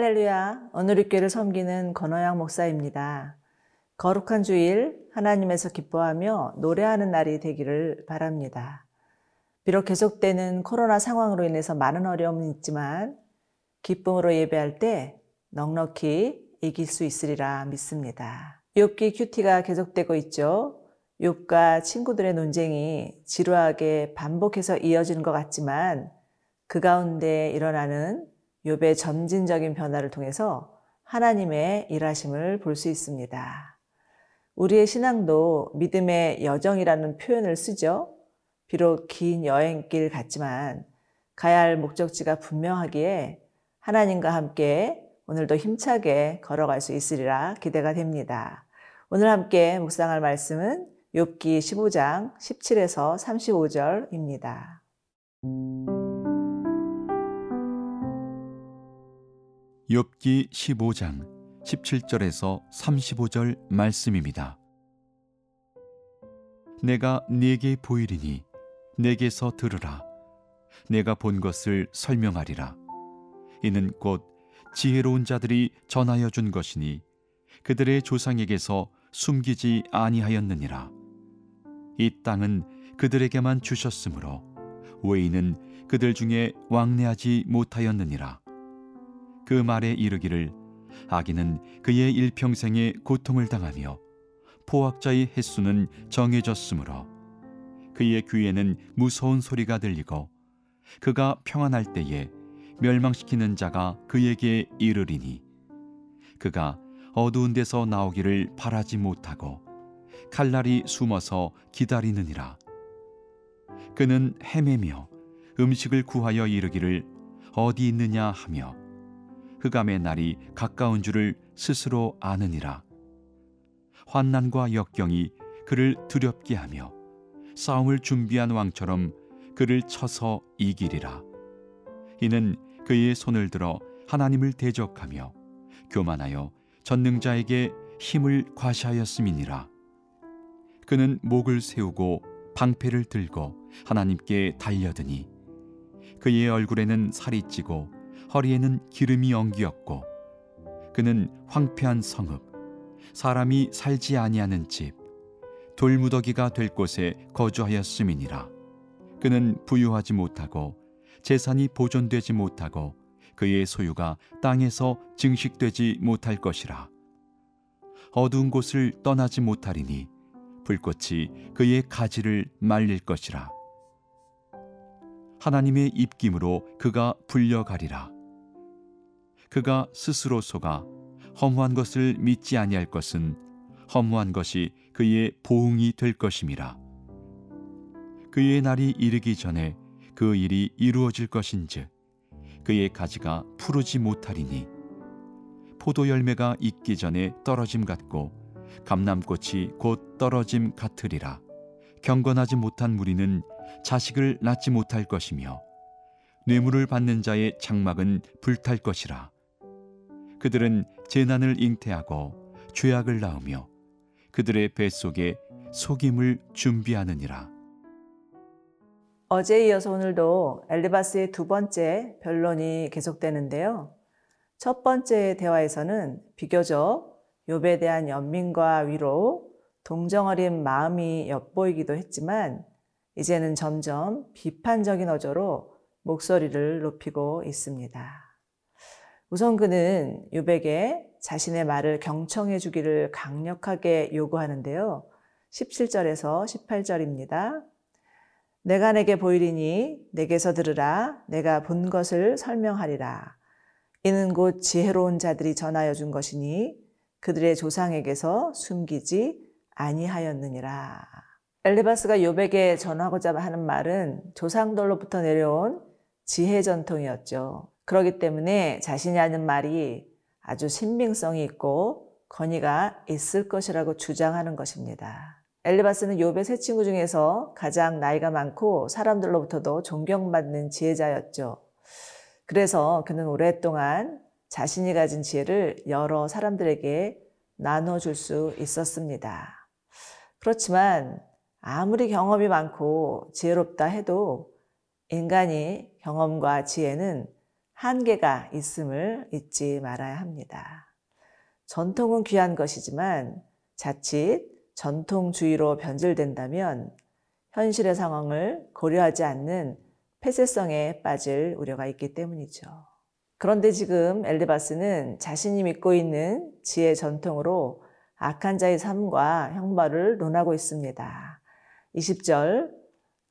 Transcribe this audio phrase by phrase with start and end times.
[0.00, 0.70] 할렐루야.
[1.10, 3.36] 교회를 섬기는 권호양 목사입니다.
[3.98, 8.86] 거룩한 주일 하나님에서 기뻐하며 노래하는 날이 되기를 바랍니다.
[9.62, 13.18] 비록 계속되는 코로나 상황으로 인해서 많은 어려움은 있지만
[13.82, 18.62] 기쁨으로 예배할 때 넉넉히 이길 수 있으리라 믿습니다.
[18.76, 20.80] 욥기 큐티가 계속되고 있죠.
[21.20, 26.10] 욥과 친구들의 논쟁이 지루하게 반복해서 이어지는 것 같지만
[26.68, 28.29] 그 가운데 일어나는
[28.66, 33.78] 욥의 점진적인 변화를 통해서 하나님의 일하심을 볼 수 있습니다.
[34.56, 38.14] 우리의 신앙도 믿음의 여정이라는 표현을 쓰죠.
[38.68, 40.84] 비록 긴 여행길 같지만
[41.34, 43.40] 가야 할 목적지가 분명하기에
[43.80, 48.66] 하나님과 함께 오늘도 힘차게 걸어갈 수 있으리라 기대가 됩니다.
[49.08, 54.80] 오늘 함께 묵상할 말씀은 욥기 15장 17에서 35절입니다.
[59.90, 61.26] 욥기 15장
[61.64, 64.56] 17절에서 35절 말씀입니다.
[66.80, 68.44] 내가 네게 보이리니
[68.98, 70.04] 내게서 들으라.
[70.88, 72.76] 내가 본 것을 설명하리라.
[73.64, 74.24] 이는 곧
[74.76, 77.02] 지혜로운 자들이 전하여 준 것이니
[77.64, 80.88] 그들의 조상에게서 숨기지 아니하였느니라.
[81.98, 84.44] 이 땅은 그들에게만 주셨으므로
[85.02, 88.40] 외인은 그들 중에 왕래하지 못하였느니라
[89.50, 90.52] 그 말에 이르기를
[91.08, 93.98] 아기는 그의 일평생에 고통을 당하며
[94.64, 97.08] 포악자의 횟수는 정해졌으므로
[97.92, 100.30] 그의 귀에는 무서운 소리가 들리고
[101.00, 102.30] 그가 평안할 때에
[102.78, 105.42] 멸망시키는 자가 그에게 이르리니
[106.38, 106.78] 그가
[107.12, 109.62] 어두운 데서 나오기를 바라지 못하고
[110.30, 112.56] 칼날이 숨어서 기다리느니라.
[113.96, 115.08] 그는 헤매며
[115.58, 117.04] 음식을 구하여 이르기를
[117.56, 118.79] 어디 있느냐 하며
[119.60, 122.82] 흑암의 날이 가까운 줄을 스스로 아느니라.
[124.06, 125.30] 환난과 역경이
[125.66, 126.92] 그를 두렵게 하며
[127.54, 129.12] 싸움을 준비한 왕처럼
[129.54, 131.22] 그를 쳐서 이기리라.
[132.20, 132.56] 이는
[132.86, 133.78] 그의 손을 들어
[134.08, 135.32] 하나님을 대적하며
[135.90, 136.50] 교만하여
[136.82, 139.68] 전능자에게 힘을 과시하였음이니라.
[140.86, 142.22] 그는 목을 세우고
[142.56, 143.54] 방패를 들고
[143.86, 145.28] 하나님께 달려드니
[146.18, 147.99] 그의 얼굴에는 살이 찌고
[148.32, 150.04] 허리에는 기름이 엉기었고
[150.92, 152.42] 그는 황폐한 성읍
[153.12, 154.94] 사람이 살지 아니하는 집
[155.76, 158.48] 돌무더기가 될 곳에 거주하였음이니라.
[159.20, 160.76] 그는 부유하지 못하고
[161.22, 162.94] 재산이 보존되지 못하고
[163.34, 166.88] 그의 소유가 땅에서 증식되지 못할 것이라.
[168.12, 170.06] 어두운 곳을 떠나지 못하리니
[170.64, 173.50] 불꽃이 그의 가지를 말릴 것이라.
[175.40, 178.19] 하나님의 입김으로 그가 불려가리라
[179.50, 180.84] 그가 스스로 속아
[181.40, 183.36] 허무한 것을 믿지 아니할 것은
[183.92, 186.78] 허무한 것이 그의 보응이 될 것임이라.
[188.30, 189.76] 그의 날이 이르기 전에
[190.14, 191.88] 그 일이 이루어질 것인즉
[192.62, 194.68] 그의 가지가 푸르지 못하리니
[195.80, 198.32] 포도 열매가 익기 전에 떨어짐 같고
[198.84, 201.40] 감남꽃이 곧 떨어짐 같으리라.
[202.02, 203.42] 경건하지 못한 무리는
[203.84, 205.60] 자식을 낳지 못할 것이며
[206.46, 209.30] 뇌물을 받는 자의 장막은 불탈 것이라.
[210.40, 213.68] 그들은 재난을 잉태하고 죄악을 낳으며
[214.32, 215.36] 그들의 뱃속에
[215.70, 217.48] 속임을 준비하느니라.
[219.28, 223.94] 어제에 이어서 오늘도 엘리바스의 두 번째 변론이 계속되는데요.
[224.58, 229.48] 첫 번째 대화에서는 비교적 욥에 대한 연민과 위로,
[229.84, 232.64] 동정어린 마음이 엿보이기도 했지만
[233.16, 235.70] 이제는 점점 비판적인 어조로
[236.02, 238.29] 목소리를 높이고 있습니다.
[239.30, 245.04] 우선 그는 유백에 자신의 말을 경청해 주기를 강력하게 요구하는데요.
[245.52, 247.62] 17절에서 18절입니다.
[248.62, 253.36] 내가 내게 보이리니 내게서 들으라 내가 본 것을 설명하리라.
[254.02, 256.76] 이는 곧 지혜로운 자들이 전하여 준 것이니
[257.20, 259.38] 그들의 조상에게서 숨기지
[259.76, 261.06] 아니하였느니라.
[261.62, 265.80] 엘리바스가 요백에 전하고자 하는 말은 조상들로부터 내려온
[266.24, 267.70] 지혜 전통이었죠.
[267.90, 270.08] 그러기 때문에 자신이 하는 말이
[270.42, 275.42] 아주 신빙성이 있고 권위가 있을 것이라고 주장하는 것입니다.
[275.64, 281.60] 엘리바스는 욥의 세 친구 중에서 가장 나이가 많고 사람들로부터도 존경받는 지혜자였죠.
[282.46, 284.20] 그래서 그는 오랫동안
[284.50, 287.20] 자신이 가진 지혜를 여러 사람들에게
[287.56, 289.48] 나눠줄 수 있었습니다.
[290.38, 291.20] 그렇지만
[291.60, 294.48] 아무리 경험이 많고 지혜롭다 해도
[295.08, 297.26] 인간이 경험과 지혜는
[297.80, 300.92] 한계가 있음을 잊지 말아야 합니다.
[301.64, 303.42] 전통은 귀한 것이지만
[303.74, 306.94] 자칫 전통주의로 변질된다면
[307.52, 309.78] 현실의 상황을 고려하지 않는
[310.20, 312.66] 폐쇄성에 빠질 우려가 있기 때문이죠.
[313.38, 317.82] 그런데 지금 엘리바스는 자신이 믿고 있는 지혜 전통으로
[318.16, 321.40] 악한 자의 삶과 형벌을 논하고 있습니다.
[321.94, 322.70] 20절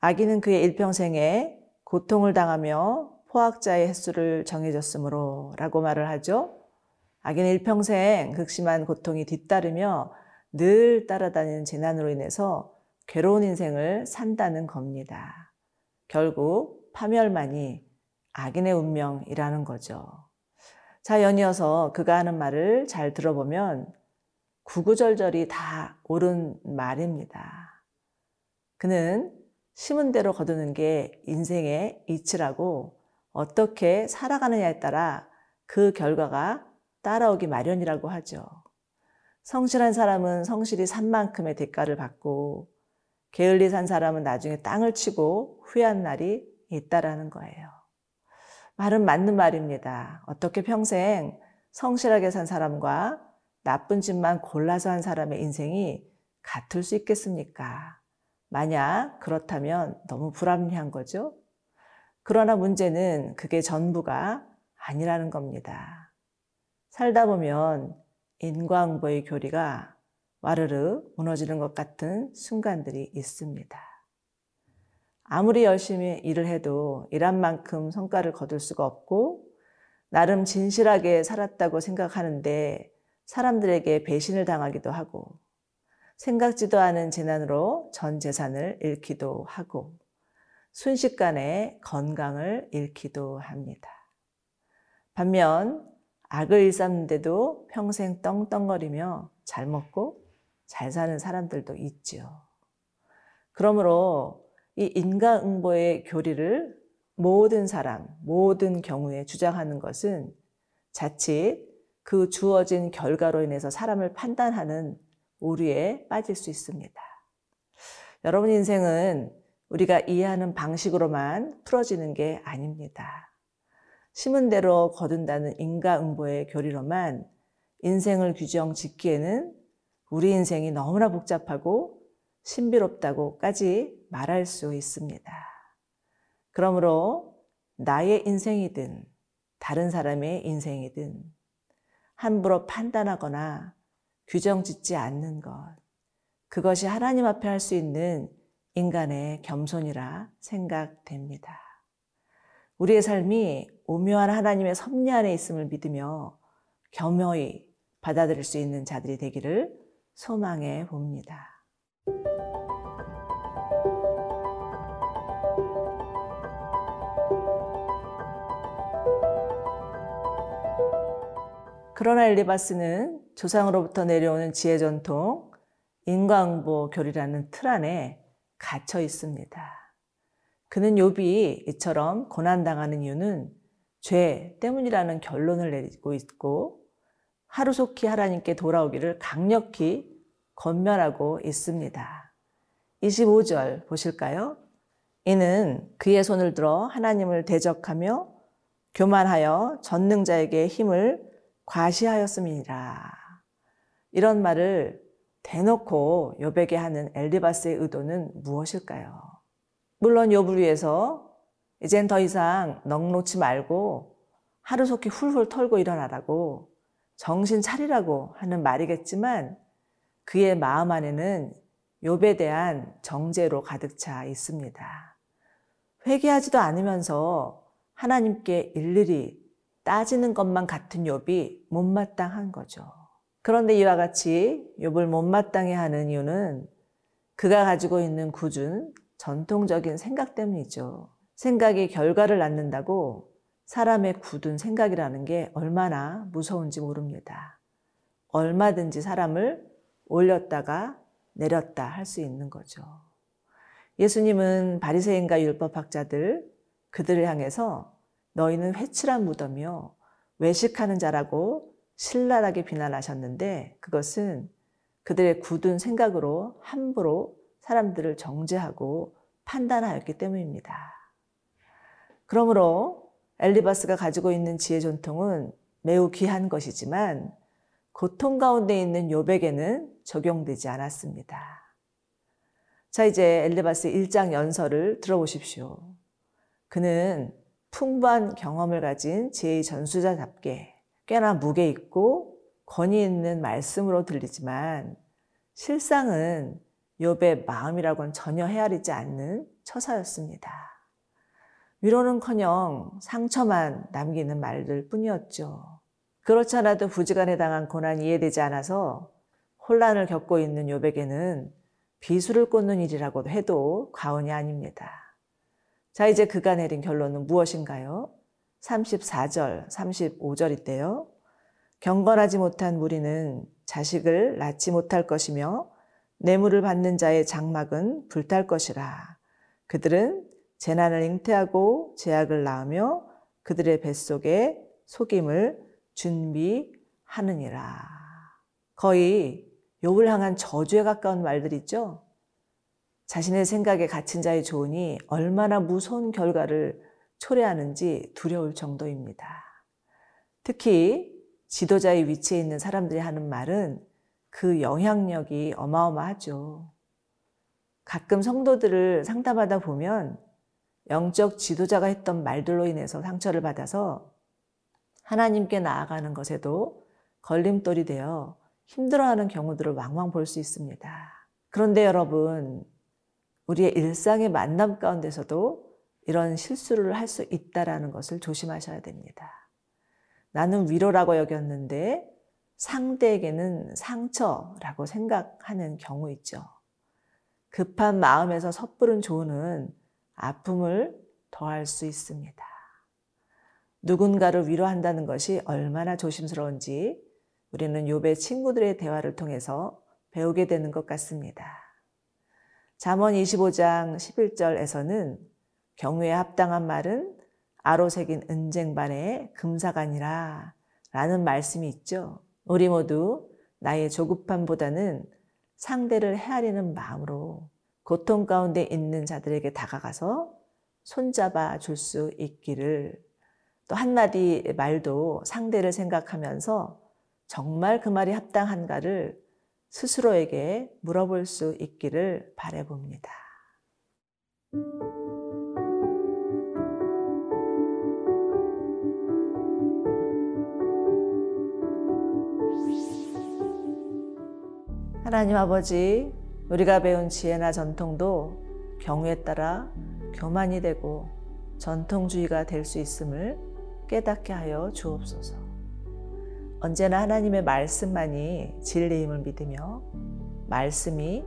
[0.00, 6.56] 아기는 그의 일평생에 고통을 당하며 포악자의 횟수를 정해졌으므로 라고 말을 하죠.
[7.22, 10.12] 아기는 일평생 극심한 고통이 뒤따르며
[10.52, 12.74] 늘 따라다니는 재난으로 인해서
[13.06, 15.52] 괴로운 인생을 산다는 겁니다.
[16.08, 17.84] 결국 파멸만이
[18.32, 20.08] 악인의 운명이라는 거죠.
[21.02, 23.92] 자, 연이어서 그가 하는 말을 잘 들어보면
[24.64, 27.82] 구구절절이 다 옳은 말입니다.
[28.76, 29.32] 그는
[29.74, 32.99] 심은 대로 거두는 게 인생의 이치라고
[33.32, 35.28] 어떻게 살아가느냐에 따라
[35.66, 36.66] 그 결과가
[37.02, 38.46] 따라오기 마련이라고 하죠.
[39.44, 42.68] 성실한 사람은 성실히 산 만큼의 대가를 받고
[43.32, 47.68] 게을리 산 사람은 나중에 땅을 치고 후회한 날이 있다라는 거예요.
[48.76, 50.22] 말은 맞는 말입니다.
[50.26, 51.38] 어떻게 평생
[51.72, 53.20] 성실하게 산 사람과
[53.62, 56.02] 나쁜 짓만 골라서 한 사람의 인생이
[56.42, 58.00] 같을 수 있겠습니까?
[58.48, 61.39] 만약 그렇다면 너무 불합리한 거죠.
[62.32, 64.46] 그러나 문제는 그게 전부가
[64.86, 66.12] 아니라는 겁니다.
[66.90, 67.92] 살다 보면
[68.38, 69.96] 인과응보의 교리가
[70.40, 73.76] 와르르 무너지는 것 같은 순간들이 있습니다.
[75.24, 79.44] 아무리 열심히 일을 해도 일한 만큼 성과를 거둘 수가 없고
[80.10, 82.92] 나름 진실하게 살았다고 생각하는데
[83.26, 85.36] 사람들에게 배신을 당하기도 하고
[86.16, 89.98] 생각지도 않은 재난으로 전 재산을 잃기도 하고
[90.72, 93.88] 순식간에 건강을 잃기도 합니다.
[95.14, 95.86] 반면
[96.28, 100.24] 악을 일삼는데도 평생 떵떵거리며 잘 먹고
[100.66, 102.42] 잘 사는 사람들도 있지요.
[103.52, 104.46] 그러므로
[104.76, 106.78] 이 인과응보의 교리를
[107.16, 110.32] 모든 사람, 모든 경우에 주장하는 것은
[110.92, 111.68] 자칫
[112.02, 114.98] 그 주어진 결과로 인해서 사람을 판단하는
[115.40, 117.02] 오류에 빠질 수 있습니다.
[118.24, 119.39] 여러분 인생은
[119.70, 123.32] 우리가 이해하는 방식으로만 풀어지는 게 아닙니다.
[124.12, 127.24] 심은 대로 거둔다는 인과응보의 교리로만
[127.82, 129.54] 인생을 규정 짓기에는
[130.10, 132.02] 우리 인생이 너무나 복잡하고
[132.42, 135.32] 신비롭다고까지 말할 수 있습니다.
[136.50, 137.36] 그러므로
[137.76, 139.04] 나의 인생이든
[139.60, 141.22] 다른 사람의 인생이든
[142.16, 143.74] 함부로 판단하거나
[144.26, 145.76] 규정 짓지 않는 것.
[146.48, 148.28] 그것이 하나님 앞에 할 수 있는
[148.74, 151.60] 인간의 겸손이라 생각됩니다.
[152.78, 156.38] 우리의 삶이 오묘한 하나님의 섭리 안에 있음을 믿으며
[156.92, 157.66] 겸허히
[158.00, 159.70] 받아들일 수 있는 자들이 되기를
[160.14, 161.46] 소망해 봅니다.
[171.94, 175.50] 그러나 엘리바스는 조상으로부터 내려오는 지혜 전통,
[176.06, 178.19] 인과응보 교리라는 틀 안에
[178.60, 179.80] 갇혀 있습니다.
[180.68, 183.50] 그는 욥이 이처럼 고난 당하는 이유는
[184.00, 186.84] 죄 때문이라는 결론을 내리고 있고
[187.48, 190.08] 하루속히 하나님께 돌아오기를 강력히
[190.54, 192.34] 권면하고 있습니다.
[193.02, 194.58] 25절 보실까요?
[195.24, 198.32] 이는 그의 손을 들어 하나님을 대적하며
[198.94, 201.28] 교만하여 전능자에게 힘을
[201.66, 203.12] 과시하였음이니라.
[204.12, 205.00] 이런 말을
[205.42, 209.20] 대놓고 욥에게 하는 엘리바스의 의도는 무엇일까요?
[209.98, 211.30] 물론 욥을 위해서
[211.80, 214.16] 이젠 더 이상 넉놓지 말고
[214.62, 216.70] 하루속히 훌훌 털고 일어나라고
[217.16, 219.58] 정신 차리라고 하는 말이겠지만
[220.24, 221.52] 그의 마음 안에는
[222.02, 225.18] 욥에 대한 정죄로 가득 차 있습니다.
[226.06, 229.38] 회개하지도 않으면서 하나님께 일일이
[229.84, 232.99] 따지는 것만 같은 욥이 못마땅한 거죠.
[233.42, 236.66] 그런데 이와 같이 욥을 못마땅해 하는 이유는
[237.36, 241.10] 그가 가지고 있는 굳은 전통적인 생각 때문이죠.
[241.36, 243.30] 생각이 결과를 낳는다고
[243.66, 247.60] 사람의 굳은 생각이라는 게 얼마나 무서운지 모릅니다.
[248.28, 249.64] 얼마든지 사람을
[250.06, 250.98] 올렸다가
[251.34, 252.82] 내렸다 할 수 있는 거죠.
[253.98, 256.44] 예수님은 바리새인과 율법학자들
[256.90, 257.96] 그들을 향해서
[258.32, 259.94] 너희는 회칠한 무덤이요
[260.38, 261.69] 외식하는 자라고
[262.00, 264.48] 신랄하게 비난하셨는데 그것은
[265.02, 269.14] 그들의 굳은 생각으로 함부로 사람들을 정죄하고
[269.44, 270.74] 판단하였기 때문입니다.
[272.24, 275.52] 그러므로 엘리바스가 가지고 있는 지혜 전통은
[275.82, 277.34] 매우 귀한 것이지만
[277.92, 281.38] 고통 가운데 있는 욥에게는 적용되지 않았습니다.
[282.90, 285.76] 자, 이제 엘리바스 1장 연설을 들어보십시오.
[286.68, 287.30] 그는
[287.70, 290.79] 풍부한 경험을 가진 지혜의 전수자답게
[291.10, 294.96] 꽤나 무게 있고 권위 있는 말씀으로 들리지만
[295.54, 296.56] 실상은
[297.00, 300.52] 욥의 마음이라고는 전혀 헤아리지 않는 처사였습니다.
[301.80, 305.80] 위로는커녕 상처만 남기는 말들 뿐이었죠.
[306.20, 309.10] 그렇지 않아도 부지간에 당한 고난이 이해되지 않아서
[309.68, 311.50] 혼란을 겪고 있는 욥에게는
[311.98, 314.92] 비수를 꽂는 일이라고 해도 과언이 아닙니다.
[315.92, 318.14] 자, 이제 그가 내린 결론은 무엇인가요?
[318.62, 321.08] 34절, 35절인데요.
[321.80, 325.70] 경건하지 못한 무리는 자식을 낳지 못할 것이며
[326.18, 329.18] 뇌물을 받는 자의 장막은 불탈 것이라.
[329.66, 330.26] 그들은
[330.58, 333.06] 재난을 잉태하고 제약을 낳으며
[333.42, 335.58] 그들의 뱃속에 속임을
[335.94, 337.60] 준비하느니라.
[338.76, 339.50] 거의
[339.82, 342.04] 욕을 향한 저주에 가까운 말들이죠.
[343.06, 346.89] 자신의 생각에 갇힌 자의 조언이 얼마나 무서운 결과를
[347.20, 349.44] 초래하는지 두려울 정도입니다.
[350.42, 351.16] 특히
[351.48, 353.84] 지도자의 위치에 있는 사람들이 하는 말은
[354.30, 356.72] 그 영향력이 어마어마하죠.
[357.84, 360.18] 가끔 성도들을 상담하다 보면
[360.88, 364.12] 영적 지도자가 했던 말들로 인해서 상처를 받아서
[365.04, 366.86] 하나님께 나아가는 것에도
[367.22, 371.10] 걸림돌이 되어 힘들어하는 경우들을 왕왕 볼 수 있습니다.
[371.50, 372.64] 그런데 여러분,
[373.46, 375.69] 우리의 일상의 만남 가운데서도
[376.06, 379.30] 이런 실수를 할 수 있다라는 것을 조심하셔야 됩니다.
[380.32, 382.08] 나는 위로라고 여겼는데
[382.56, 386.44] 상대에게는 상처라고 생각하는 경우 있죠.
[387.48, 389.68] 급한 마음에서 섣부른 조언은
[390.14, 390.94] 아픔을
[391.30, 392.44] 더할 수 있습니다.
[393.82, 397.02] 누군가를 위로한다는 것이 얼마나 조심스러운지
[397.50, 401.44] 우리는 욥의 친구들의 대화를 통해서 배우게 되는 것 같습니다.
[402.76, 405.29] 잠언 25장 11절에서는
[405.80, 407.16] 경우에 합당한 말은
[407.62, 410.54] 아로 새긴 은쟁반의 금사간이라
[410.92, 412.22] 라는 말씀이 있죠.
[412.44, 413.26] 우리 모두
[413.60, 415.02] 나의 조급함보다는
[415.56, 417.48] 상대를 헤아리는 마음으로
[417.82, 420.34] 고통 가운데 있는 자들에게 다가가서
[420.82, 423.02] 손잡아 줄 수 있기를
[423.66, 426.78] 또 한마디 말도 상대를 생각하면서
[427.26, 429.18] 정말 그 말이 합당한가를
[429.70, 433.10] 스스로에게 물어볼 수 있기를 바래봅니다.
[445.10, 446.12] 하나님 아버지,
[446.50, 448.44] 우리가 배운 지혜나 전통도
[448.78, 449.68] 경우에 따라
[450.14, 451.08] 교만이 되고
[451.58, 453.36] 전통주의가 될 수 있음을
[453.88, 455.34] 깨닫게 하여 주옵소서.
[456.60, 459.82] 언제나 하나님의 말씀만이 진리임을 믿으며
[460.46, 461.24] 말씀이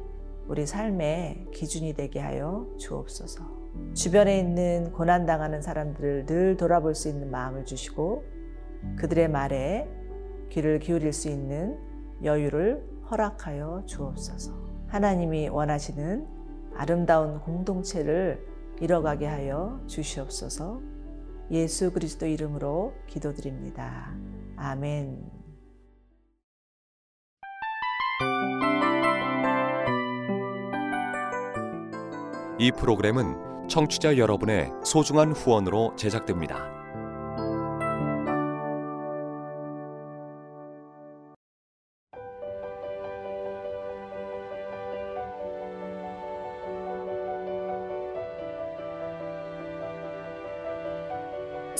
[0.48, 3.44] 우리 삶의 기준이 되게 하여 주옵소서.
[3.96, 8.24] 주변에 있는 고난당하는 사람들을 늘 돌아볼 수 있는 마음을 주시고
[8.96, 9.90] 그들의 말에
[10.52, 11.78] 귀를 기울일 수 있는
[12.24, 14.54] 여유를 허락하여 주옵소서.
[14.88, 16.28] 하나님이 원하시는
[16.76, 18.46] 아름다운 공동체를
[18.80, 20.82] 이뤄가게 하여 주시옵소서.
[21.52, 24.14] 예수 그리스도 이름으로 기도드립니다.
[24.56, 25.32] 아멘.
[32.60, 36.83] 이 프로그램은 청취자 여러분의 소중한 후원으로 제작됩니다.